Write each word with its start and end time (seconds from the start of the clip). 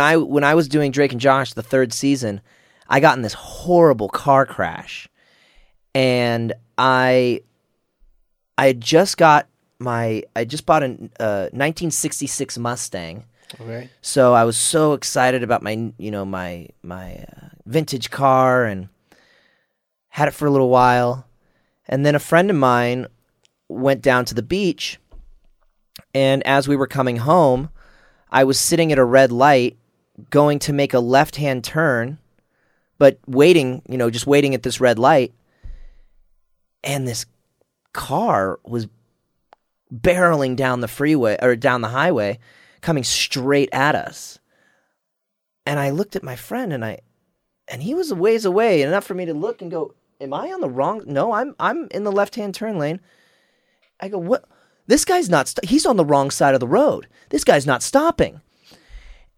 when 0.00 0.06
I 0.06 0.16
when 0.16 0.44
I 0.44 0.54
was 0.54 0.66
doing 0.66 0.92
Drake 0.92 1.12
and 1.12 1.20
Josh 1.20 1.52
the 1.52 1.62
third 1.62 1.92
season, 1.92 2.40
I 2.88 3.00
got 3.00 3.16
in 3.16 3.22
this 3.22 3.34
horrible 3.34 4.08
car 4.08 4.46
crash, 4.46 5.08
and 5.94 6.54
I 6.78 7.42
I 8.56 8.68
had 8.68 8.80
just 8.80 9.18
got 9.18 9.46
my 9.78 10.22
I 10.34 10.44
just 10.44 10.64
bought 10.64 10.82
a 10.82 10.86
uh, 11.20 11.52
1966 11.52 12.56
Mustang. 12.58 13.24
Okay. 13.60 13.90
So 14.00 14.32
I 14.32 14.44
was 14.44 14.56
so 14.56 14.94
excited 14.94 15.42
about 15.42 15.62
my 15.62 15.92
you 15.98 16.10
know 16.10 16.24
my 16.24 16.68
my 16.82 17.16
uh, 17.16 17.48
vintage 17.66 18.10
car 18.10 18.64
and 18.64 18.88
had 20.08 20.28
it 20.28 20.34
for 20.34 20.46
a 20.46 20.50
little 20.50 20.70
while, 20.70 21.26
and 21.88 22.06
then 22.06 22.14
a 22.14 22.18
friend 22.18 22.48
of 22.48 22.56
mine 22.56 23.06
went 23.68 24.00
down 24.00 24.24
to 24.24 24.34
the 24.34 24.42
beach, 24.42 24.98
and 26.14 26.42
as 26.46 26.66
we 26.66 26.74
were 26.74 26.86
coming 26.86 27.18
home, 27.18 27.68
I 28.30 28.44
was 28.44 28.58
sitting 28.58 28.92
at 28.92 28.98
a 28.98 29.04
red 29.04 29.30
light, 29.30 29.76
going 30.30 30.58
to 30.60 30.72
make 30.72 30.94
a 30.94 31.00
left 31.00 31.36
hand 31.36 31.64
turn, 31.64 32.18
but 32.98 33.18
waiting 33.26 33.82
you 33.88 33.96
know 33.96 34.10
just 34.10 34.26
waiting 34.26 34.54
at 34.54 34.62
this 34.62 34.80
red 34.80 34.98
light, 34.98 35.32
and 36.84 37.06
this 37.06 37.26
car 37.92 38.58
was 38.64 38.88
barreling 39.92 40.54
down 40.56 40.80
the 40.80 40.88
freeway 40.88 41.36
or 41.42 41.56
down 41.56 41.80
the 41.80 41.88
highway 41.88 42.38
coming 42.80 43.04
straight 43.04 43.68
at 43.72 43.94
us. 43.94 44.38
And 45.66 45.78
i 45.78 45.90
looked 45.90 46.16
at 46.16 46.22
my 46.22 46.36
friend 46.36 46.72
and 46.72 46.84
i 46.84 47.00
and 47.68 47.82
he 47.82 47.94
was 47.94 48.10
a 48.10 48.14
ways 48.14 48.44
away 48.44 48.82
enough 48.82 49.04
for 49.04 49.14
me 49.14 49.24
to 49.26 49.34
look 49.34 49.62
and 49.62 49.70
go 49.70 49.94
am 50.20 50.32
i 50.32 50.50
on 50.52 50.60
the 50.60 50.68
wrong 50.68 51.02
no 51.06 51.32
i'm 51.32 51.54
i'm 51.60 51.88
in 51.90 52.04
the 52.04 52.12
left 52.12 52.34
hand 52.36 52.54
turn 52.54 52.78
lane. 52.78 53.00
I 54.00 54.08
go 54.08 54.18
what? 54.18 54.44
This 54.86 55.04
guy's 55.04 55.28
not 55.28 55.48
st- 55.48 55.68
he's 55.68 55.86
on 55.86 55.96
the 55.96 56.04
wrong 56.04 56.30
side 56.30 56.54
of 56.54 56.60
the 56.60 56.66
road. 56.66 57.06
This 57.28 57.44
guy's 57.44 57.66
not 57.66 57.82
stopping 57.82 58.40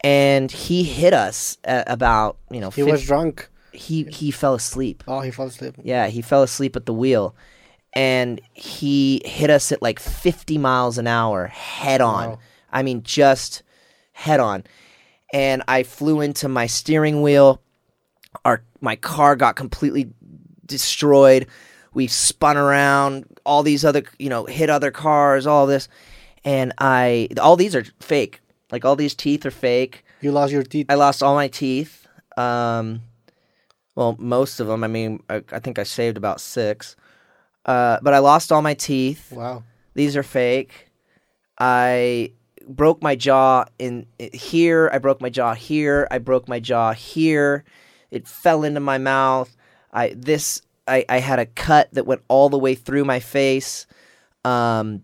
and 0.04 0.50
he 0.50 0.82
hit 0.82 1.14
us 1.14 1.58
at 1.64 1.90
about 1.90 2.36
you 2.50 2.60
know 2.60 2.70
He 2.70 2.82
50 2.82 2.90
was 2.92 3.04
drunk. 3.04 3.48
he 3.72 4.04
he 4.04 4.30
fell 4.30 4.54
asleep 4.54 5.04
Oh, 5.06 5.20
he 5.20 5.30
fell 5.30 5.46
asleep. 5.46 5.74
yeah, 5.82 6.06
he 6.08 6.22
fell 6.22 6.42
asleep 6.42 6.76
at 6.76 6.86
the 6.86 6.92
wheel 6.94 7.34
and 7.94 8.40
he 8.52 9.20
hit 9.24 9.50
us 9.50 9.70
at 9.72 9.82
like 9.82 9.98
50 10.00 10.56
miles 10.58 10.96
an 10.98 11.06
hour 11.06 11.46
head 11.48 12.00
on. 12.00 12.30
Wow. 12.30 12.38
I 12.72 12.82
mean, 12.82 13.02
just 13.02 13.62
head 14.12 14.40
on. 14.40 14.64
And 15.34 15.62
I 15.68 15.82
flew 15.82 16.20
into 16.22 16.48
my 16.48 16.66
steering 16.66 17.20
wheel. 17.22 17.60
Our 18.46 18.62
my 18.80 18.96
car 18.96 19.36
got 19.36 19.56
completely 19.56 20.10
destroyed. 20.64 21.46
We 21.94 22.06
spun 22.06 22.56
around, 22.56 23.26
all 23.44 23.62
these 23.62 23.84
other, 23.84 24.02
you 24.18 24.30
know, 24.30 24.46
hit 24.46 24.70
other 24.70 24.90
cars, 24.90 25.46
all 25.46 25.66
this. 25.66 25.88
And 26.44 26.72
I 26.78 27.28
all 27.40 27.56
these 27.56 27.76
are 27.76 27.84
fake. 28.00 28.40
Like 28.72 28.84
all 28.86 28.96
these 28.96 29.14
teeth 29.14 29.44
are 29.44 29.50
fake. 29.50 30.04
You 30.22 30.32
lost 30.32 30.52
your 30.52 30.62
teeth. 30.62 30.86
I 30.88 30.94
lost 30.94 31.22
all 31.22 31.34
my 31.34 31.48
teeth. 31.48 32.08
Um, 32.36 33.02
well, 33.94 34.16
most 34.18 34.58
of 34.58 34.66
them. 34.66 34.82
I 34.82 34.88
mean, 34.88 35.22
I, 35.28 35.42
I 35.52 35.58
think 35.58 35.78
I 35.78 35.82
saved 35.82 36.16
about 36.16 36.40
six. 36.40 36.96
Uh, 37.66 37.98
but 38.02 38.14
I 38.14 38.18
lost 38.18 38.50
all 38.50 38.62
my 38.62 38.74
teeth. 38.74 39.30
Wow. 39.30 39.62
These 39.94 40.16
are 40.16 40.22
fake. 40.22 40.90
I 41.58 42.32
broke 42.66 43.02
my 43.02 43.14
jaw 43.14 43.66
in 43.78 44.06
here. 44.32 44.90
I 44.92 44.98
broke 44.98 45.20
my 45.20 45.28
jaw 45.28 45.54
here. 45.54 46.08
I 46.10 46.18
broke 46.18 46.48
my 46.48 46.58
jaw 46.58 46.92
here. 46.92 47.64
It 48.10 48.26
fell 48.26 48.64
into 48.64 48.80
my 48.80 48.98
mouth. 48.98 49.54
I 49.92 50.14
this 50.16 50.62
I, 50.88 51.04
I 51.08 51.18
had 51.18 51.38
a 51.38 51.46
cut 51.46 51.92
that 51.92 52.06
went 52.06 52.22
all 52.28 52.48
the 52.48 52.58
way 52.58 52.74
through 52.74 53.04
my 53.04 53.20
face. 53.20 53.86
Um, 54.44 55.02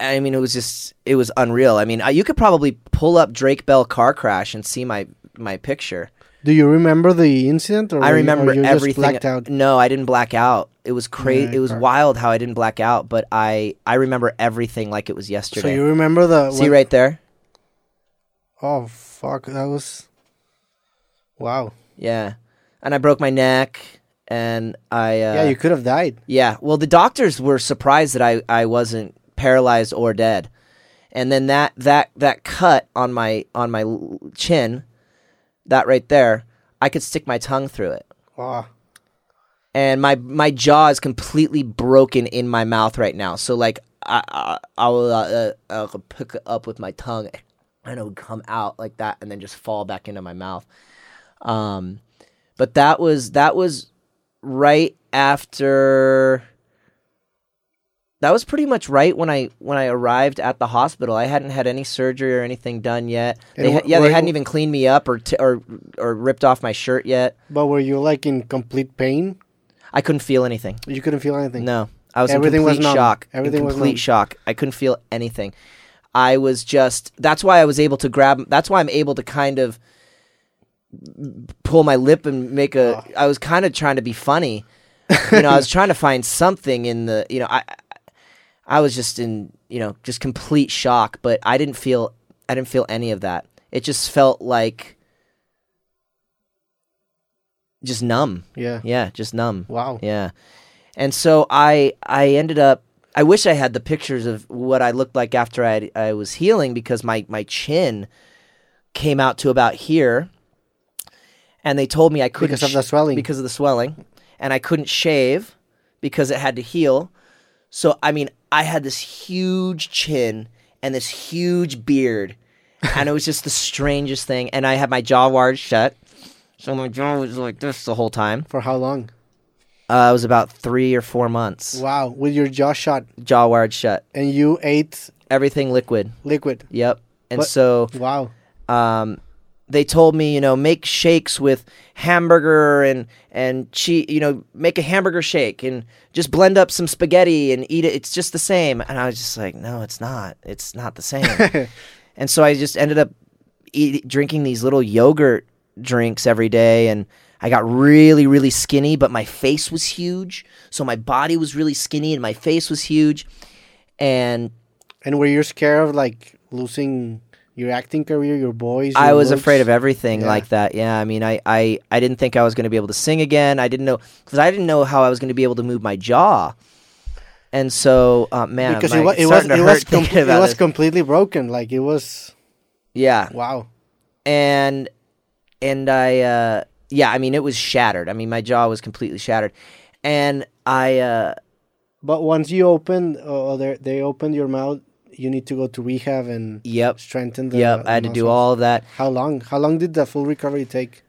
I 0.00 0.18
mean, 0.20 0.34
it 0.34 0.38
was 0.40 0.52
just 0.52 0.94
it 1.04 1.16
was 1.16 1.30
unreal. 1.36 1.76
I 1.76 1.84
mean, 1.84 2.00
uh, 2.00 2.08
you 2.08 2.24
could 2.24 2.36
probably 2.36 2.72
pull 2.92 3.16
up 3.18 3.32
Drake 3.32 3.66
Bell 3.66 3.84
car 3.84 4.14
crash 4.14 4.54
and 4.54 4.64
see 4.64 4.84
my 4.84 5.06
my 5.36 5.56
picture. 5.58 6.10
Do 6.42 6.52
you 6.52 6.66
remember 6.66 7.12
the 7.12 7.48
incident? 7.50 7.92
Or 7.92 7.96
I 7.96 7.98
were 7.98 8.06
you- 8.06 8.12
or 8.12 8.16
remember 8.16 8.54
you 8.54 8.64
everything. 8.64 9.02
blacked 9.02 9.24
out. 9.26 9.48
No, 9.50 9.78
I 9.78 9.88
didn't 9.88 10.06
black 10.06 10.32
out. 10.32 10.70
It 10.84 10.92
was 10.92 11.06
crazy. 11.06 11.50
Yeah, 11.52 11.56
it 11.56 11.60
was 11.60 11.70
car- 11.72 11.80
wild 11.80 12.16
how 12.16 12.30
I 12.30 12.38
didn't 12.38 12.54
black 12.54 12.80
out, 12.80 13.08
but 13.10 13.26
I 13.30 13.74
I 13.86 13.94
remember 13.94 14.32
everything 14.38 14.90
like 14.90 15.10
it 15.10 15.16
was 15.16 15.28
yesterday. 15.28 15.60
So 15.68 15.68
you 15.74 15.84
remember 15.84 16.26
the? 16.26 16.50
See 16.50 16.68
right 16.70 16.88
there? 16.88 17.20
Oh 18.62 18.86
fuck! 18.86 19.46
That 19.46 19.64
was. 19.64 20.08
Wow. 21.38 21.72
Yeah, 21.96 22.34
and 22.82 22.94
I 22.94 22.98
broke 22.98 23.20
my 23.20 23.30
neck, 23.30 23.80
and 24.28 24.76
I 24.90 25.22
uh, 25.22 25.34
yeah, 25.34 25.44
you 25.48 25.56
could 25.56 25.70
have 25.70 25.84
died. 25.84 26.16
Yeah, 26.26 26.56
well, 26.60 26.76
the 26.78 26.86
doctors 26.86 27.40
were 27.40 27.58
surprised 27.58 28.14
that 28.14 28.22
I, 28.22 28.42
I 28.48 28.66
wasn't 28.66 29.14
paralyzed 29.40 29.94
or 29.94 30.12
dead, 30.12 30.50
and 31.12 31.32
then 31.32 31.46
that 31.46 31.72
that 31.76 32.10
that 32.16 32.44
cut 32.44 32.88
on 32.94 33.12
my 33.12 33.44
on 33.54 33.70
my 33.70 33.84
chin, 34.34 34.84
that 35.66 35.86
right 35.86 36.06
there, 36.08 36.44
I 36.82 36.88
could 36.90 37.02
stick 37.02 37.26
my 37.26 37.38
tongue 37.38 37.68
through 37.68 37.92
it, 37.92 38.06
Wow. 38.36 38.66
and 39.74 40.00
my 40.02 40.16
my 40.16 40.50
jaw 40.50 40.88
is 40.88 41.00
completely 41.00 41.62
broken 41.62 42.26
in 42.26 42.48
my 42.48 42.64
mouth 42.64 42.98
right 42.98 43.16
now. 43.16 43.36
So 43.36 43.54
like 43.54 43.78
I 44.04 44.22
I, 44.28 44.58
I 44.76 44.88
will 44.88 45.12
uh, 45.12 45.28
uh, 45.28 45.52
I'll 45.70 45.88
pick 46.08 46.34
it 46.34 46.42
up 46.46 46.66
with 46.66 46.78
my 46.78 46.90
tongue, 46.92 47.28
and 47.84 47.98
it 47.98 48.04
would 48.04 48.16
come 48.16 48.42
out 48.48 48.78
like 48.78 48.96
that, 48.98 49.18
and 49.20 49.30
then 49.30 49.40
just 49.40 49.56
fall 49.56 49.84
back 49.84 50.08
into 50.08 50.22
my 50.22 50.34
mouth. 50.34 50.66
Um, 51.42 52.00
but 52.58 52.74
that 52.74 53.00
was 53.00 53.32
that 53.32 53.56
was 53.56 53.90
right 54.42 54.96
after 55.12 56.42
that 58.20 58.32
was 58.32 58.44
pretty 58.44 58.66
much 58.66 58.88
right 58.88 59.16
when 59.16 59.30
I 59.30 59.48
when 59.58 59.78
I 59.78 59.86
arrived 59.86 60.40
at 60.40 60.58
the 60.58 60.66
hospital. 60.66 61.14
I 61.16 61.24
hadn't 61.24 61.50
had 61.50 61.66
any 61.66 61.84
surgery 61.84 62.36
or 62.38 62.42
anything 62.42 62.80
done 62.80 63.08
yet. 63.08 63.38
They, 63.56 63.72
wh- 63.72 63.86
yeah, 63.86 64.00
they 64.00 64.12
hadn't 64.12 64.28
even 64.28 64.44
cleaned 64.44 64.70
me 64.72 64.86
up 64.86 65.08
or 65.08 65.18
t- 65.18 65.36
or 65.38 65.62
or 65.98 66.14
ripped 66.14 66.44
off 66.44 66.62
my 66.62 66.72
shirt 66.72 67.06
yet. 67.06 67.36
But 67.48 67.66
were 67.66 67.80
you 67.80 67.98
like 67.98 68.26
in 68.26 68.42
complete 68.44 68.96
pain? 68.96 69.36
I 69.92 70.00
couldn't 70.02 70.20
feel 70.20 70.44
anything. 70.44 70.78
You 70.86 71.00
couldn't 71.02 71.20
feel 71.20 71.34
anything. 71.36 71.64
No, 71.64 71.88
I 72.14 72.22
was 72.22 72.30
Everything 72.30 72.60
in 72.60 72.64
was 72.64 72.74
complete 72.74 72.88
numb. 72.88 72.96
shock. 72.96 73.26
Everything 73.32 73.60
in 73.60 73.64
was 73.66 73.74
complete 73.74 73.90
numb. 73.92 73.96
shock. 73.96 74.34
I 74.46 74.54
couldn't 74.54 74.72
feel 74.72 74.98
anything. 75.10 75.52
I 76.14 76.36
was 76.36 76.62
just. 76.64 77.12
That's 77.16 77.42
why 77.42 77.58
I 77.58 77.64
was 77.64 77.80
able 77.80 77.96
to 77.98 78.08
grab. 78.08 78.44
That's 78.48 78.68
why 78.68 78.80
I'm 78.80 78.88
able 78.90 79.14
to 79.14 79.22
kind 79.22 79.58
of 79.58 79.78
pull 81.64 81.84
my 81.84 81.96
lip 81.96 82.26
and 82.26 82.50
make 82.52 82.74
a. 82.74 82.98
Oh. 82.98 83.04
I 83.16 83.26
was 83.26 83.38
kind 83.38 83.64
of 83.64 83.72
trying 83.72 83.96
to 83.96 84.02
be 84.02 84.12
funny. 84.12 84.64
you 85.32 85.42
know, 85.42 85.48
I 85.50 85.56
was 85.56 85.68
trying 85.68 85.88
to 85.88 85.94
find 85.94 86.24
something 86.24 86.84
in 86.86 87.06
the. 87.06 87.26
You 87.30 87.40
know, 87.40 87.46
I. 87.48 87.62
I- 88.66 88.80
was 88.80 88.94
just 88.94 89.18
in. 89.18 89.52
You 89.68 89.78
know, 89.78 89.96
just 90.02 90.20
complete 90.20 90.70
shock. 90.70 91.18
But 91.22 91.38
I 91.44 91.58
didn't 91.58 91.76
feel. 91.76 92.12
I 92.48 92.54
didn't 92.54 92.68
feel 92.68 92.86
any 92.88 93.10
of 93.12 93.20
that. 93.20 93.46
It 93.72 93.84
just 93.84 94.10
felt 94.10 94.40
like. 94.40 94.96
Just 97.82 98.02
numb. 98.02 98.44
Yeah. 98.54 98.80
Yeah, 98.84 99.10
just 99.10 99.32
numb. 99.32 99.64
Wow. 99.68 99.98
Yeah. 100.02 100.30
And 100.96 101.14
so 101.14 101.46
I 101.48 101.94
I 102.02 102.30
ended 102.30 102.58
up 102.58 102.82
I 103.16 103.22
wish 103.22 103.46
I 103.46 103.54
had 103.54 103.72
the 103.72 103.80
pictures 103.80 104.26
of 104.26 104.48
what 104.50 104.82
I 104.82 104.90
looked 104.90 105.16
like 105.16 105.34
after 105.34 105.64
I 105.64 105.90
I 105.96 106.12
was 106.12 106.32
healing 106.34 106.74
because 106.74 107.02
my 107.02 107.24
my 107.28 107.42
chin 107.44 108.06
came 108.92 109.18
out 109.20 109.38
to 109.38 109.50
about 109.50 109.74
here 109.74 110.28
and 111.64 111.78
they 111.78 111.86
told 111.86 112.12
me 112.12 112.20
I 112.22 112.28
couldn't 112.28 112.56
Because 112.56 112.62
of 112.64 112.72
the 112.72 112.82
swelling. 112.82 113.14
because 113.16 113.38
of 113.38 113.44
the 113.44 113.48
swelling 113.48 114.04
and 114.38 114.52
I 114.52 114.58
couldn't 114.58 114.88
shave 114.88 115.56
because 116.02 116.30
it 116.30 116.38
had 116.38 116.56
to 116.56 116.62
heal. 116.62 117.10
So 117.70 117.98
I 118.02 118.12
mean, 118.12 118.28
I 118.52 118.62
had 118.64 118.82
this 118.82 118.98
huge 118.98 119.90
chin 119.90 120.48
and 120.82 120.94
this 120.94 121.08
huge 121.08 121.84
beard 121.84 122.36
and 122.96 123.08
it 123.08 123.12
was 123.12 123.24
just 123.24 123.44
the 123.44 123.50
strangest 123.50 124.26
thing 124.26 124.50
and 124.50 124.66
I 124.66 124.74
had 124.74 124.90
my 124.90 125.00
jaw 125.02 125.28
wired 125.28 125.58
shut. 125.58 125.96
So 126.58 126.74
my 126.74 126.88
jaw 126.88 127.18
was 127.18 127.36
like 127.38 127.60
this 127.60 127.84
the 127.84 127.94
whole 127.94 128.10
time. 128.10 128.42
For 128.44 128.60
how 128.60 128.76
long? 128.76 129.10
Uh, 129.88 130.08
it 130.10 130.12
was 130.12 130.24
about 130.24 130.50
three 130.52 130.94
or 130.94 131.00
four 131.02 131.28
months. 131.28 131.76
Wow. 131.80 132.08
With 132.08 132.32
your 132.34 132.48
jaw 132.48 132.72
shut 132.72 133.04
Jaw 133.24 133.46
wired 133.46 133.72
shut. 133.72 134.04
and 134.14 134.30
you 134.32 134.58
ate 134.62 135.10
Everything 135.30 135.70
liquid. 135.72 136.10
liquid. 136.24 136.64
Yep. 136.70 137.00
And 137.30 137.44
so 137.44 137.88
Wow. 137.94 138.30
um, 138.68 139.20
they 139.70 139.84
told 139.84 140.14
me, 140.14 140.34
you 140.34 140.40
know, 140.40 140.56
make 140.56 140.84
shakes 140.84 141.38
with 141.40 141.64
hamburger 141.94 142.82
and 142.82 143.06
and 143.30 143.70
cheese. 143.72 144.06
You 144.08 144.20
know, 144.20 144.44
make 144.52 144.78
a 144.78 144.82
hamburger 144.82 145.22
shake 145.22 145.62
and 145.62 145.84
just 146.12 146.30
blend 146.30 146.58
up 146.58 146.70
some 146.70 146.86
spaghetti 146.86 147.52
and 147.52 147.64
eat 147.70 147.84
it. 147.84 147.94
It's 147.94 148.12
just 148.12 148.32
the 148.32 148.38
same. 148.38 148.80
And 148.82 148.98
I 148.98 149.06
was 149.06 149.16
just 149.16 149.36
like, 149.38 149.54
no, 149.54 149.82
it's 149.82 150.00
not. 150.00 150.36
It's 150.42 150.74
not 150.74 150.96
the 150.96 151.02
same. 151.02 151.68
and 152.16 152.28
so 152.28 152.42
I 152.42 152.54
just 152.54 152.76
ended 152.76 152.98
up 152.98 153.10
eat, 153.72 154.06
drinking 154.06 154.42
these 154.42 154.64
little 154.64 154.82
yogurt 154.82 155.46
drinks 155.80 156.26
every 156.26 156.48
day 156.48 156.88
and. 156.88 157.06
I 157.42 157.48
got 157.48 157.66
really, 157.66 158.26
really 158.26 158.50
skinny, 158.50 158.96
but 158.96 159.10
my 159.10 159.24
face 159.24 159.72
was 159.72 159.82
huge. 159.86 160.44
So 160.68 160.84
my 160.84 160.94
body 160.94 161.38
was 161.38 161.56
really 161.56 161.72
skinny 161.72 162.12
and 162.12 162.20
my 162.20 162.34
face 162.34 162.68
was 162.68 162.82
huge. 162.82 163.26
And 163.98 164.50
And 165.06 165.18
were 165.18 165.24
you 165.24 165.42
scared 165.42 165.88
of 165.88 165.94
like 165.94 166.38
losing 166.50 167.22
your 167.60 167.70
acting 167.70 168.04
career, 168.04 168.34
your 168.36 168.52
voice? 168.52 168.94
I 168.96 169.12
was 169.12 169.30
looks? 169.30 169.40
afraid 169.42 169.60
of 169.60 169.68
everything 169.68 170.22
Yeah. 170.22 170.26
like 170.34 170.48
that. 170.48 170.74
Yeah, 170.74 170.98
I 170.98 171.04
mean, 171.04 171.22
I, 171.22 171.40
I, 171.44 171.78
I 171.90 172.00
didn't 172.00 172.16
think 172.18 172.34
I 172.36 172.42
was 172.42 172.54
going 172.54 172.64
to 172.64 172.70
be 172.70 172.76
able 172.76 172.88
to 172.88 172.94
sing 173.06 173.20
again. 173.20 173.58
I 173.58 173.68
didn't 173.68 173.86
know 173.86 173.98
because 174.24 174.38
I 174.38 174.50
didn't 174.50 174.66
know 174.66 174.84
how 174.84 175.02
I 175.02 175.10
was 175.10 175.18
going 175.20 175.28
to 175.28 175.34
be 175.34 175.44
able 175.44 175.56
to 175.56 175.62
move 175.62 175.82
my 175.82 175.96
jaw. 175.96 176.54
And 177.52 177.72
so, 177.72 178.28
uh, 178.32 178.46
man, 178.46 178.74
because 178.74 178.92
my, 178.92 179.00
it 179.00 179.04
was 179.04 179.18
it 179.18 179.26
was 179.26 179.44
it 179.46 179.62
was, 179.62 179.84
com- 179.84 180.04
it 180.18 180.26
was 180.26 180.54
completely 180.54 181.02
broken. 181.02 181.48
Like 181.48 181.70
it 181.72 181.80
was 181.80 182.34
yeah, 182.94 183.28
wow. 183.32 183.66
and 184.24 184.88
and 185.60 185.88
I 185.90 186.20
uh, 186.20 186.64
yeah, 186.90 187.10
I 187.10 187.18
mean 187.18 187.34
it 187.34 187.42
was 187.42 187.56
shattered. 187.56 188.08
I 188.08 188.12
mean 188.14 188.28
my 188.30 188.40
jaw 188.40 188.68
was 188.68 188.80
completely 188.80 189.18
shattered, 189.18 189.52
and 190.04 190.46
I 190.64 190.98
uh, 191.00 191.34
But 192.02 192.22
once 192.22 192.50
you 192.50 192.66
opened, 192.68 193.16
or 193.18 193.58
they 193.58 193.76
they 193.80 194.00
opened 194.00 194.34
your 194.36 194.48
mouth, 194.48 194.80
you 195.12 195.30
need 195.30 195.46
to 195.46 195.54
go 195.54 195.66
to 195.68 195.82
rehab 195.82 196.26
and 196.26 196.60
yep 196.64 197.00
strengthen 197.00 197.48
the. 197.50 197.58
yep 197.58 197.86
I 197.86 197.94
had 197.94 198.04
to 198.04 198.08
do 198.08 198.28
all 198.28 198.52
of 198.52 198.58
that. 198.60 198.84
How 198.96 199.08
long? 199.08 199.40
How 199.40 199.58
long 199.58 199.78
did 199.78 199.94
the 199.94 200.06
full 200.06 200.26
recovery 200.26 200.64
take? 200.64 201.02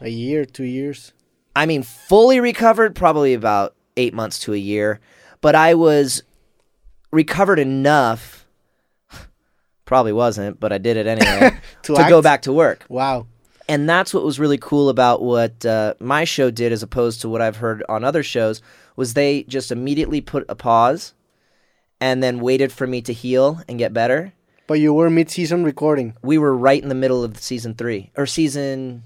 A 0.00 0.08
year, 0.08 0.44
two 0.44 0.64
years. 0.64 1.12
I 1.54 1.66
mean, 1.66 1.82
fully 1.82 2.40
recovered, 2.40 2.94
probably 2.94 3.34
about 3.34 3.74
eight 3.96 4.14
months 4.14 4.38
to 4.40 4.54
a 4.54 4.56
year. 4.56 5.00
But 5.40 5.54
I 5.54 5.74
was 5.74 6.22
recovered 7.12 7.58
enough. 7.58 8.46
Probably 9.84 10.12
wasn't, 10.12 10.60
but 10.60 10.72
I 10.72 10.78
did 10.78 10.96
it 10.96 11.06
anyway 11.06 11.58
To 11.82 11.94
to 11.94 12.06
go 12.08 12.22
back 12.22 12.42
to 12.42 12.52
work. 12.52 12.84
Wow. 12.88 13.26
And 13.68 13.88
that's 13.88 14.14
what 14.14 14.24
was 14.24 14.40
really 14.40 14.58
cool 14.58 14.88
about 14.88 15.22
what 15.22 15.64
uh, 15.66 15.94
my 16.00 16.24
show 16.24 16.50
did, 16.50 16.72
as 16.72 16.82
opposed 16.82 17.20
to 17.20 17.28
what 17.28 17.40
I've 17.40 17.56
heard 17.56 17.84
on 17.88 18.04
other 18.04 18.22
shows, 18.22 18.62
was 18.96 19.14
they 19.14 19.44
just 19.44 19.70
immediately 19.70 20.20
put 20.20 20.44
a 20.48 20.54
pause, 20.54 21.14
and 22.00 22.22
then 22.22 22.40
waited 22.40 22.72
for 22.72 22.86
me 22.86 23.02
to 23.02 23.12
heal 23.12 23.60
and 23.68 23.78
get 23.78 23.92
better. 23.92 24.32
But 24.66 24.80
you 24.80 24.94
were 24.94 25.10
mid-season 25.10 25.64
recording. 25.64 26.14
we 26.22 26.38
were 26.38 26.56
right 26.56 26.82
in 26.82 26.88
the 26.88 26.94
middle 26.94 27.24
of 27.24 27.38
season 27.38 27.74
three 27.74 28.10
or 28.16 28.24
season 28.26 29.02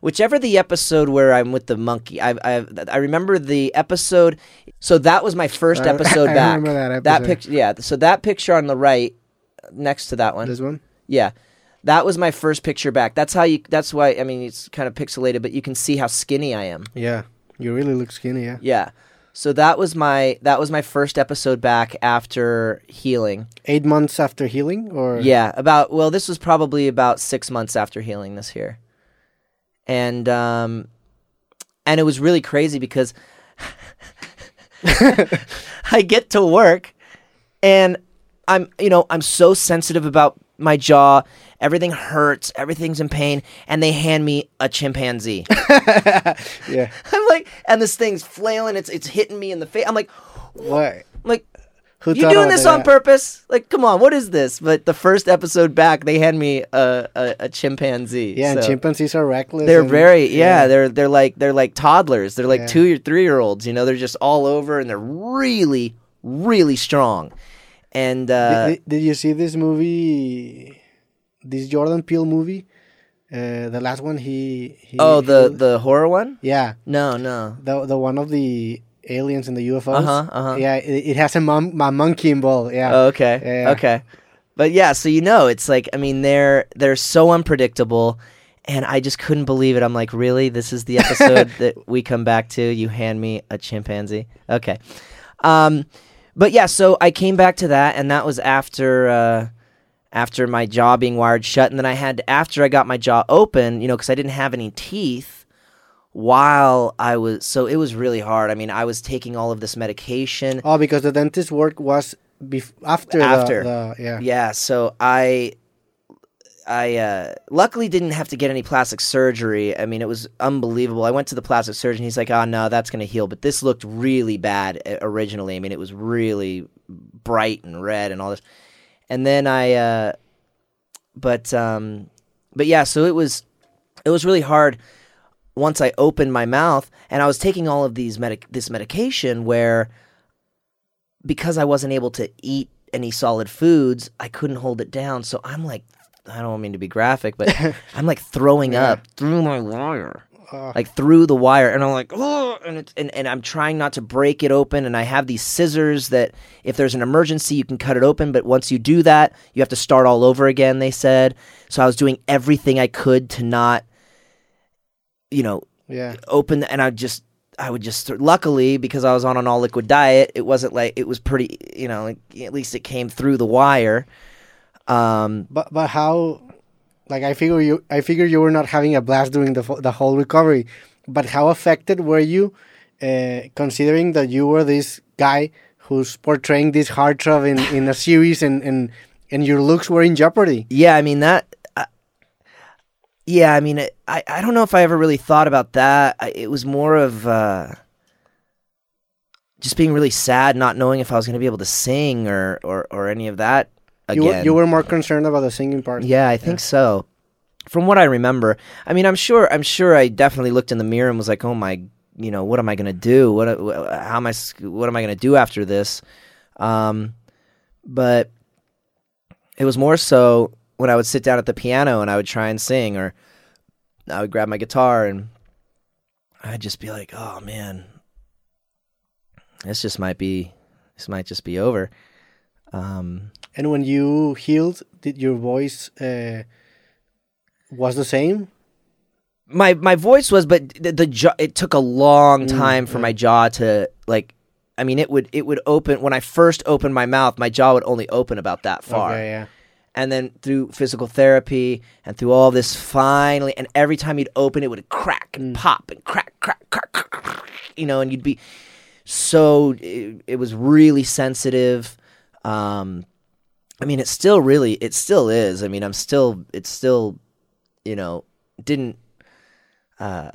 whichever 0.00 0.38
the 0.38 0.58
episode 0.58 1.08
where 1.08 1.32
i'm 1.32 1.52
with 1.52 1.66
the 1.66 1.76
monkey 1.76 2.20
i 2.20 2.30
i, 2.44 2.64
I 2.88 2.96
remember 2.98 3.38
the 3.38 3.74
episode 3.74 4.38
so 4.80 4.98
that 4.98 5.24
was 5.24 5.34
my 5.34 5.48
first 5.48 5.82
I- 5.82 5.88
episode 5.94 6.28
I 6.30 6.34
back 6.34 6.56
remember 6.56 6.88
that 6.90 7.04
that 7.04 7.24
picture 7.24 7.50
yeah 7.50 7.72
so 7.78 7.96
that 7.96 8.22
picture 8.22 8.54
on 8.54 8.66
the 8.66 8.76
right 8.76 9.14
uh, 9.64 9.68
next 9.72 10.08
to 10.08 10.16
that 10.16 10.34
one 10.36 10.48
This 10.48 10.60
one. 10.60 10.80
yeah 11.06 11.30
that 11.84 12.04
was 12.04 12.18
my 12.18 12.30
first 12.30 12.62
picture 12.62 12.92
back 12.92 13.14
that's 13.14 13.32
how 13.32 13.44
you 13.44 13.62
that's 13.68 13.92
why 13.94 14.14
i 14.18 14.22
mean 14.24 14.42
it's 14.42 14.68
kind 14.68 14.86
of 14.86 14.94
pixelated 14.94 15.40
but 15.42 15.52
you 15.52 15.62
can 15.62 15.74
see 15.74 15.96
how 15.96 16.06
skinny 16.06 16.54
i 16.54 16.64
am 16.64 16.84
Yeah. 16.94 17.22
You 17.58 17.74
really 17.74 17.94
look 17.94 18.12
skinny. 18.12 18.44
Yeah. 18.44 18.58
yeah 18.60 18.90
so 19.36 19.52
that 19.52 19.78
was 19.78 19.94
my 19.94 20.38
that 20.40 20.58
was 20.58 20.70
my 20.70 20.80
first 20.80 21.18
episode 21.18 21.60
back 21.60 21.94
after 22.00 22.80
healing. 22.88 23.48
Eight 23.66 23.84
months 23.84 24.18
after 24.18 24.46
healing, 24.46 24.90
or? 24.92 25.20
Yeah, 25.20 25.52
about 25.58 25.92
well, 25.92 26.10
this 26.10 26.26
was 26.26 26.38
probably 26.38 26.88
about 26.88 27.20
six 27.20 27.50
months 27.50 27.76
after 27.76 28.00
healing 28.00 28.36
this 28.36 28.56
year, 28.56 28.78
and 29.86 30.26
um, 30.26 30.88
and 31.84 32.00
it 32.00 32.04
was 32.04 32.18
really 32.18 32.40
crazy 32.40 32.78
because 32.78 33.12
I 35.92 36.00
get 36.00 36.30
to 36.30 36.42
work, 36.42 36.94
and 37.62 37.98
I'm 38.48 38.70
you 38.80 38.88
know 38.88 39.04
I'm 39.10 39.20
so 39.20 39.52
sensitive 39.52 40.06
about 40.06 40.40
my 40.58 40.76
jaw. 40.76 41.22
Everything 41.60 41.90
hurts. 41.90 42.52
Everything's 42.56 43.00
in 43.00 43.08
pain, 43.08 43.42
and 43.66 43.82
they 43.82 43.92
hand 43.92 44.24
me 44.24 44.48
a 44.60 44.68
chimpanzee. 44.68 45.46
yeah. 45.50 46.90
I'm 47.12 47.26
like, 47.28 47.48
and 47.66 47.80
this 47.80 47.96
thing's 47.96 48.22
flailing. 48.22 48.76
It's 48.76 48.88
it's 48.88 49.06
hitting 49.06 49.38
me 49.38 49.52
in 49.52 49.60
the 49.60 49.66
face. 49.66 49.84
I'm 49.86 49.94
like, 49.94 50.10
What? 50.52 50.94
I'm 50.96 51.04
like 51.24 51.46
Who 52.00 52.12
you 52.12 52.28
doing 52.28 52.48
this 52.48 52.64
that? 52.64 52.74
on 52.74 52.82
purpose? 52.82 53.44
Like, 53.48 53.68
come 53.70 53.84
on, 53.84 54.00
what 54.00 54.12
is 54.12 54.30
this? 54.30 54.60
But 54.60 54.84
the 54.84 54.92
first 54.94 55.28
episode 55.28 55.74
back, 55.74 56.04
they 56.04 56.18
hand 56.18 56.38
me 56.38 56.64
a 56.72 57.08
a, 57.16 57.34
a 57.40 57.48
chimpanzee. 57.48 58.34
Yeah, 58.36 58.52
and 58.52 58.62
so 58.62 58.68
chimpanzees 58.68 59.14
are 59.14 59.26
reckless. 59.26 59.66
They're 59.66 59.80
and- 59.80 59.90
very 59.90 60.26
yeah, 60.26 60.66
They're 60.66 60.88
they're 60.90 61.08
like 61.08 61.36
they're 61.36 61.54
like 61.54 61.74
toddlers. 61.74 62.34
They're 62.34 62.46
like 62.46 62.60
Yeah. 62.60 62.66
two 62.66 62.94
or 62.94 62.98
three 62.98 63.22
year 63.22 63.38
olds. 63.38 63.66
You 63.66 63.72
know, 63.72 63.84
they're 63.86 63.96
just 63.96 64.16
all 64.20 64.44
over, 64.46 64.78
and 64.78 64.88
they're 64.90 64.98
really 64.98 65.94
really 66.22 66.76
strong. 66.76 67.32
And 67.92 68.30
uh, 68.30 68.68
did, 68.68 68.82
did- 68.88 69.02
you 69.02 69.14
see 69.14 69.32
this 69.32 69.56
movie? 69.56 70.80
This 71.42 71.68
Jordan 71.68 72.02
Peele 72.02 72.24
movie, 72.24 72.66
uh, 73.32 73.68
the 73.68 73.80
last 73.80 74.00
one 74.02 74.18
he. 74.18 74.76
he 74.80 74.98
oh, 74.98 75.20
the 75.20 75.48
he- 75.50 75.54
the 75.56 75.78
horror 75.78 76.08
one? 76.08 76.38
yeah, 76.42 76.74
No, 76.84 77.16
no. 77.16 77.56
the 77.62 77.86
the 77.86 77.96
one 77.96 78.18
of 78.18 78.28
the 78.30 78.82
aliens 79.08 79.46
and 79.46 79.56
the 79.56 79.68
UFOs. 79.68 79.98
Uh-huh, 80.02 80.26
uh-huh. 80.32 80.56
Yeah, 80.56 80.74
it, 80.76 81.10
it 81.10 81.16
has 81.16 81.36
a, 81.36 81.40
mon- 81.40 81.80
a 81.80 81.92
monkey 81.92 82.30
involved. 82.30 82.74
Yeah. 82.74 82.90
Oh, 82.92 83.06
okay. 83.06 83.40
Yeah. 83.44 83.70
Okay. 83.70 84.02
But 84.56 84.72
yeah, 84.72 84.92
so 84.92 85.08
you 85.08 85.20
know, 85.20 85.46
it's 85.46 85.68
like 85.68 85.88
I 85.92 85.98
mean, 85.98 86.22
they're 86.22 86.66
they're 86.74 86.96
so 86.96 87.30
unpredictable, 87.30 88.18
and 88.64 88.84
I 88.84 88.98
just 88.98 89.18
couldn't 89.20 89.44
believe 89.44 89.76
it. 89.76 89.82
I'm 89.84 89.94
like, 89.94 90.12
really? 90.12 90.48
This 90.48 90.72
is 90.72 90.84
the 90.84 90.98
episode 91.04 91.50
that 91.58 91.86
we 91.86 92.02
come 92.02 92.24
back 92.24 92.48
to? 92.50 92.62
You 92.62 92.88
hand 92.88 93.20
me 93.20 93.42
a 93.50 93.58
chimpanzee? 93.58 94.26
Okay. 94.50 94.78
Um, 95.44 95.84
but 96.36 96.52
yeah, 96.52 96.66
so 96.66 96.96
I 97.00 97.10
came 97.10 97.34
back 97.36 97.56
to 97.56 97.68
that, 97.68 97.96
and 97.96 98.10
that 98.10 98.26
was 98.26 98.38
after 98.38 99.08
uh, 99.08 99.48
after 100.12 100.46
my 100.46 100.66
jaw 100.66 100.96
being 100.96 101.16
wired 101.16 101.44
shut, 101.44 101.70
and 101.70 101.78
then 101.78 101.86
I 101.86 101.94
had 101.94 102.22
after 102.28 102.62
I 102.62 102.68
got 102.68 102.86
my 102.86 102.96
jaw 102.98 103.24
open, 103.28 103.80
you 103.80 103.88
know, 103.88 103.96
because 103.96 104.10
I 104.10 104.14
didn't 104.14 104.32
have 104.32 104.54
any 104.54 104.70
teeth 104.72 105.46
while 106.12 106.94
I 106.98 107.16
was 107.16 107.44
so 107.44 107.66
it 107.66 107.76
was 107.76 107.94
really 107.94 108.20
hard. 108.20 108.50
I 108.50 108.54
mean, 108.54 108.70
I 108.70 108.84
was 108.84 109.00
taking 109.00 109.36
all 109.36 109.50
of 109.50 109.60
this 109.60 109.76
medication. 109.76 110.60
Oh, 110.64 110.78
because 110.78 111.02
the 111.02 111.12
dentist 111.12 111.50
work 111.50 111.80
was 111.80 112.14
bef- 112.42 112.72
after. 112.84 113.20
After. 113.20 113.62
The, 113.62 113.94
the, 113.96 114.02
yeah. 114.02 114.18
Yeah, 114.20 114.52
so 114.52 114.94
I 115.00 115.52
I 116.66 116.96
uh, 116.96 117.34
luckily 117.50 117.88
didn't 117.88 118.10
have 118.10 118.28
to 118.28 118.36
get 118.36 118.50
any 118.50 118.62
plastic 118.62 119.00
surgery. 119.00 119.78
I 119.78 119.86
mean, 119.86 120.02
it 120.02 120.08
was 120.08 120.26
unbelievable. 120.40 121.04
I 121.04 121.10
went 121.10 121.28
to 121.28 121.34
the 121.34 121.42
plastic 121.42 121.76
surgeon. 121.76 122.04
He's 122.04 122.16
like, 122.16 122.30
"Oh 122.30 122.44
no, 122.44 122.68
that's 122.68 122.90
going 122.90 123.00
to 123.00 123.06
heal." 123.06 123.28
But 123.28 123.42
this 123.42 123.62
looked 123.62 123.84
really 123.84 124.36
bad 124.36 124.82
uh, 124.86 124.98
originally. 125.00 125.56
I 125.56 125.60
mean, 125.60 125.72
it 125.72 125.78
was 125.78 125.92
really 125.92 126.68
bright 126.88 127.64
and 127.64 127.82
red 127.82 128.12
and 128.12 128.20
all 128.20 128.30
this. 128.30 128.42
And 129.08 129.24
then 129.24 129.46
I, 129.46 129.74
uh, 129.74 130.12
but 131.14 131.54
um, 131.54 132.10
but 132.54 132.66
yeah, 132.66 132.84
so 132.84 133.04
it 133.04 133.14
was 133.14 133.44
it 134.04 134.10
was 134.10 134.24
really 134.24 134.40
hard 134.40 134.78
once 135.54 135.80
I 135.80 135.92
opened 135.96 136.32
my 136.32 136.46
mouth 136.46 136.90
and 137.10 137.22
I 137.22 137.26
was 137.26 137.38
taking 137.38 137.68
all 137.68 137.84
of 137.84 137.94
these 137.94 138.18
medic 138.18 138.46
this 138.50 138.70
medication 138.70 139.44
where 139.44 139.88
because 141.24 141.58
I 141.58 141.64
wasn't 141.64 141.92
able 141.92 142.10
to 142.12 142.30
eat 142.42 142.70
any 142.92 143.10
solid 143.10 143.50
foods, 143.50 144.10
I 144.20 144.28
couldn't 144.28 144.56
hold 144.56 144.80
it 144.80 144.90
down. 144.90 145.24
So 145.24 145.40
I'm 145.44 145.64
like, 145.64 145.84
I 146.28 146.40
don't 146.42 146.60
mean 146.60 146.72
to 146.72 146.78
be 146.78 146.88
graphic, 146.88 147.36
but 147.36 147.54
I'm 147.94 148.06
like 148.06 148.20
throwing 148.20 148.72
Yeah. 148.72 148.92
up 148.92 149.06
through 149.16 149.42
my 149.42 149.60
wire, 149.60 150.24
like 150.52 150.88
through 150.94 151.26
the 151.26 151.34
wire, 151.36 151.70
and 151.70 151.82
I'm 151.84 151.90
like, 151.92 152.12
oh, 152.14 152.58
and, 152.66 152.78
it's, 152.78 152.92
and 152.96 153.12
and 153.14 153.26
I'm 153.28 153.42
trying 153.42 153.78
not 153.78 153.92
to 153.94 154.00
break 154.00 154.42
it 154.42 154.50
open, 154.52 154.84
and 154.86 154.96
I 154.96 155.02
have 155.02 155.26
these 155.26 155.42
scissors 155.42 156.08
that 156.10 156.32
if 156.64 156.76
there's 156.76 156.94
an 156.94 157.02
emergency, 157.02 157.54
you 157.56 157.64
can 157.64 157.78
cut 157.78 157.96
it 157.96 158.02
open, 158.02 158.32
but 158.32 158.44
once 158.44 158.70
you 158.72 158.78
do 158.78 159.02
that, 159.02 159.34
you 159.54 159.60
have 159.62 159.68
to 159.70 159.76
start 159.76 160.06
all 160.06 160.24
over 160.24 160.46
again. 160.46 160.78
They 160.78 160.90
said, 160.90 161.34
so 161.68 161.82
I 161.82 161.86
was 161.86 161.96
doing 161.96 162.18
everything 162.28 162.78
I 162.78 162.86
could 162.86 163.28
to 163.30 163.44
not, 163.44 163.84
you 165.30 165.42
know, 165.42 165.62
yeah. 165.88 166.16
open 166.28 166.64
and 166.64 166.80
I 166.82 166.90
just 166.90 167.22
I 167.58 167.70
would 167.70 167.82
just 167.82 168.10
luckily 168.10 168.76
because 168.76 169.04
I 169.04 169.14
was 169.14 169.24
on 169.24 169.36
an 169.36 169.46
all 169.46 169.60
liquid 169.60 169.86
diet 169.86 170.32
it 170.34 170.42
wasn't 170.44 170.72
like 170.72 170.92
it 170.96 171.06
was 171.08 171.18
pretty 171.18 171.56
you 171.76 171.88
know 171.88 172.02
like 172.04 172.18
at 172.42 172.52
least 172.52 172.74
it 172.74 172.80
came 172.80 173.08
through 173.08 173.36
the 173.36 173.46
wire 173.46 174.04
um 174.88 175.46
But 175.50 175.72
but 175.72 175.88
how? 175.90 176.40
Like 177.08 177.22
I 177.22 177.34
figure 177.34 177.60
you, 177.60 177.84
I 177.90 178.00
figure 178.00 178.24
you 178.26 178.40
were 178.40 178.50
not 178.50 178.66
having 178.66 178.96
a 178.96 179.00
blast 179.00 179.32
during 179.32 179.52
the 179.52 179.62
the 179.80 179.92
whole 179.92 180.16
recovery. 180.16 180.66
But 181.06 181.26
how 181.26 181.48
affected 181.48 182.00
were 182.00 182.18
you, 182.18 182.52
uh, 183.00 183.42
considering 183.54 184.12
that 184.12 184.28
you 184.28 184.46
were 184.46 184.64
this 184.64 185.00
guy 185.16 185.50
who's 185.86 186.16
portraying 186.16 186.72
this 186.72 186.88
hard 186.88 187.18
heartthrob 187.18 187.46
in, 187.46 187.58
in 187.76 187.88
a 187.88 187.94
series, 187.94 188.42
and, 188.42 188.62
and 188.62 188.90
and 189.30 189.46
your 189.46 189.60
looks 189.62 189.88
were 189.88 190.02
in 190.02 190.16
jeopardy? 190.16 190.66
yeah 190.68 190.96
I 190.96 191.02
mean 191.02 191.20
that 191.20 191.46
uh, 191.76 191.86
yeah 193.26 193.54
I 193.54 193.60
mean 193.60 193.78
it, 193.78 193.96
I 194.08 194.22
I 194.26 194.40
don't 194.42 194.54
know 194.54 194.64
if 194.64 194.74
I 194.74 194.82
ever 194.82 194.96
really 194.96 195.16
thought 195.16 195.46
about 195.46 195.72
that 195.74 196.16
I, 196.18 196.30
it 196.34 196.50
was 196.50 196.64
more 196.64 196.96
of 196.96 197.26
uh 197.26 197.74
just 199.60 199.76
being 199.76 199.92
really 199.92 200.10
sad 200.10 200.56
not 200.56 200.76
knowing 200.76 201.00
if 201.00 201.12
I 201.12 201.16
was 201.16 201.26
going 201.26 201.34
to 201.34 201.40
be 201.40 201.46
able 201.46 201.58
to 201.58 201.64
sing 201.64 202.26
or 202.28 202.58
or 202.62 202.86
or 202.90 203.08
any 203.08 203.28
of 203.28 203.36
that 203.38 203.70
again 204.08 204.22
You 204.22 204.28
were, 204.28 204.42
you 204.44 204.54
were 204.54 204.66
more 204.66 204.82
concerned 204.82 205.26
about 205.26 205.40
the 205.40 205.50
singing 205.50 205.82
part. 205.82 206.04
Yeah, 206.04 206.28
I 206.28 206.36
think 206.36 206.60
so. 206.60 207.06
From 207.68 207.86
what 207.86 207.98
I 207.98 208.04
remember, 208.04 208.56
I 208.86 208.92
mean, 208.92 209.06
I'm 209.06 209.16
sure. 209.16 209.52
I'm 209.52 209.62
sure 209.62 209.96
I 209.96 210.08
definitely 210.08 210.52
looked 210.52 210.70
in 210.70 210.78
the 210.78 210.84
mirror 210.84 211.08
and 211.08 211.18
was 211.18 211.28
like, 211.28 211.44
"Oh 211.44 211.54
my, 211.54 211.80
you 212.16 212.30
know, 212.30 212.44
what 212.44 212.60
am 212.60 212.68
I 212.68 212.76
gonna 212.76 212.92
do? 212.92 213.32
What, 213.32 213.48
how 213.48 214.16
am 214.16 214.26
I? 214.26 214.32
What 214.60 214.88
am 214.88 214.96
I 214.96 215.00
gonna 215.00 215.16
do 215.16 215.34
after 215.34 215.64
this?" 215.64 216.00
Um, 216.58 217.14
but 217.84 218.30
it 219.58 219.64
was 219.64 219.76
more 219.76 219.96
so 219.96 220.52
when 220.76 220.90
I 220.90 220.96
would 220.96 221.06
sit 221.06 221.24
down 221.24 221.38
at 221.38 221.46
the 221.46 221.54
piano 221.54 222.02
and 222.02 222.10
I 222.10 222.16
would 222.16 222.26
try 222.26 222.48
and 222.48 222.60
sing, 222.60 222.96
or 222.96 223.14
I 224.08 224.20
would 224.20 224.30
grab 224.30 224.48
my 224.48 224.58
guitar 224.58 225.06
and 225.06 225.28
I'd 226.44 226.60
just 226.60 226.78
be 226.78 226.90
like, 226.92 227.12
"Oh 227.14 227.40
man, 227.40 227.84
this 229.64 229.82
just 229.82 229.98
might 229.98 230.18
be, 230.18 230.52
this 230.96 231.08
might 231.08 231.26
just 231.26 231.42
be 231.42 231.58
over." 231.58 231.90
Um, 232.72 233.32
And 233.56 233.70
when 233.70 233.82
you 233.84 234.34
healed, 234.34 234.82
did 235.00 235.16
your 235.18 235.34
voice 235.34 235.90
uh, 236.00 236.42
was 237.70 237.96
the 237.96 238.04
same? 238.04 238.48
my 239.48 239.74
my 239.74 239.94
voice 239.94 240.32
was 240.32 240.44
but 240.44 240.70
the, 240.74 240.90
the 240.90 241.06
jaw 241.06 241.32
it 241.38 241.54
took 241.54 241.72
a 241.72 241.78
long 241.78 242.46
Mm, 242.46 242.58
time 242.58 242.84
for 242.84 242.98
yeah. 242.98 243.02
my 243.02 243.12
jaw 243.12 243.48
to 243.48 243.88
like 244.08 244.34
i 244.76 244.82
mean 244.82 244.98
it 244.98 245.08
would 245.08 245.28
it 245.30 245.46
would 245.46 245.60
open 245.66 246.00
when 246.00 246.12
i 246.12 246.18
first 246.18 246.64
opened 246.66 246.92
my 246.94 247.06
mouth 247.06 247.38
my 247.38 247.48
jaw 247.48 247.72
would 247.74 247.84
only 247.86 248.08
open 248.08 248.38
about 248.38 248.64
that 248.64 248.82
far 248.82 249.12
Okay, 249.12 249.28
yeah. 249.30 249.46
and 249.94 250.10
then 250.10 250.32
through 250.42 250.72
physical 250.72 251.06
therapy 251.06 251.80
and 252.04 252.16
through 252.16 252.32
all 252.32 252.50
this 252.50 252.74
finally 252.74 253.56
and 253.56 253.68
every 253.76 253.96
time 253.96 254.18
you'd 254.18 254.30
open 254.34 254.64
it 254.64 254.68
would 254.68 254.88
crack 254.88 255.28
and 255.38 255.54
pop 255.54 255.92
and 255.92 256.02
crack 256.02 256.32
crack 256.40 256.68
crack, 256.70 256.90
crack, 256.90 257.10
crack 257.12 257.48
you 257.76 257.86
know 257.86 258.00
and 258.00 258.10
you'd 258.10 258.24
be 258.24 258.36
so 259.04 259.76
it, 259.80 260.22
it 260.26 260.36
was 260.40 260.56
really 260.56 261.04
sensitive 261.04 261.96
um 262.44 263.04
i 263.80 263.84
mean 263.84 264.00
it 264.00 264.08
still 264.08 264.40
really 264.40 264.74
it 264.74 264.94
still 264.94 265.28
is 265.28 265.62
i 265.62 265.68
mean 265.68 265.82
i'm 265.82 265.92
still 265.92 266.44
it's 266.52 266.70
still 266.70 267.18
you 267.84 267.96
know 267.96 268.24
didn't 268.62 268.96
uh 270.00 270.30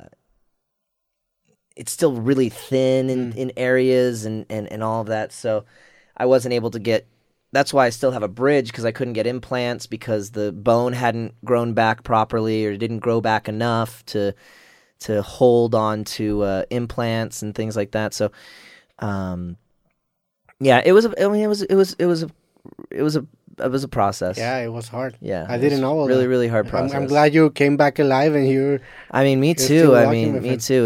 it's 1.76 1.92
still 1.92 2.12
really 2.20 2.48
thin 2.48 3.10
in, 3.10 3.32
in 3.32 3.52
areas 3.56 4.24
and, 4.24 4.46
and, 4.50 4.70
and 4.70 4.82
all 4.82 5.00
of 5.00 5.08
that. 5.08 5.32
So 5.32 5.64
I 6.16 6.26
wasn't 6.26 6.54
able 6.54 6.70
to 6.70 6.78
get. 6.78 7.06
That's 7.52 7.72
why 7.74 7.86
I 7.86 7.90
still 7.90 8.12
have 8.12 8.22
a 8.22 8.28
bridge 8.28 8.68
because 8.68 8.84
I 8.84 8.92
couldn't 8.92 9.12
get 9.12 9.26
implants 9.26 9.86
because 9.86 10.30
the 10.30 10.52
bone 10.52 10.94
hadn't 10.94 11.34
grown 11.44 11.74
back 11.74 12.02
properly 12.02 12.64
or 12.64 12.76
didn't 12.76 13.00
grow 13.00 13.20
back 13.20 13.48
enough 13.48 14.04
to 14.06 14.34
to 15.00 15.22
hold 15.22 15.74
on 15.74 16.04
to 16.04 16.42
uh, 16.42 16.62
implants 16.70 17.42
and 17.42 17.54
things 17.54 17.76
like 17.76 17.90
that. 17.90 18.14
So, 18.14 18.30
um, 19.00 19.56
yeah, 20.60 20.80
it 20.84 20.92
was. 20.92 21.06
I 21.06 21.28
mean, 21.28 21.42
it 21.42 21.48
was. 21.48 21.62
It 21.62 21.74
was. 21.74 21.92
It 21.94 22.06
was 22.06 22.22
a. 22.22 22.30
It 22.90 23.02
was 23.02 23.16
a. 23.16 23.26
It 23.62 23.70
was 23.70 23.84
a 23.84 23.88
process. 23.88 24.38
Yeah, 24.38 24.64
it 24.64 24.72
was 24.72 24.88
hard. 24.88 25.12
Yeah, 25.20 25.44
I 25.46 25.58
didn't 25.58 25.82
know 25.82 25.92
all 25.98 26.08
Really, 26.08 26.22
that. 26.24 26.28
really 26.34 26.48
hard 26.48 26.64
I'm, 26.66 26.70
process. 26.70 26.96
I'm 26.96 27.06
glad 27.06 27.34
you 27.34 27.50
came 27.50 27.76
back 27.76 27.98
alive 27.98 28.34
and 28.34 28.48
you're 28.48 28.80
I 29.10 29.24
mean, 29.24 29.40
me 29.40 29.52
too. 29.52 29.94
I 29.94 30.10
mean, 30.10 30.32
me 30.32 30.40
friend. 30.40 30.60
too. 30.70 30.80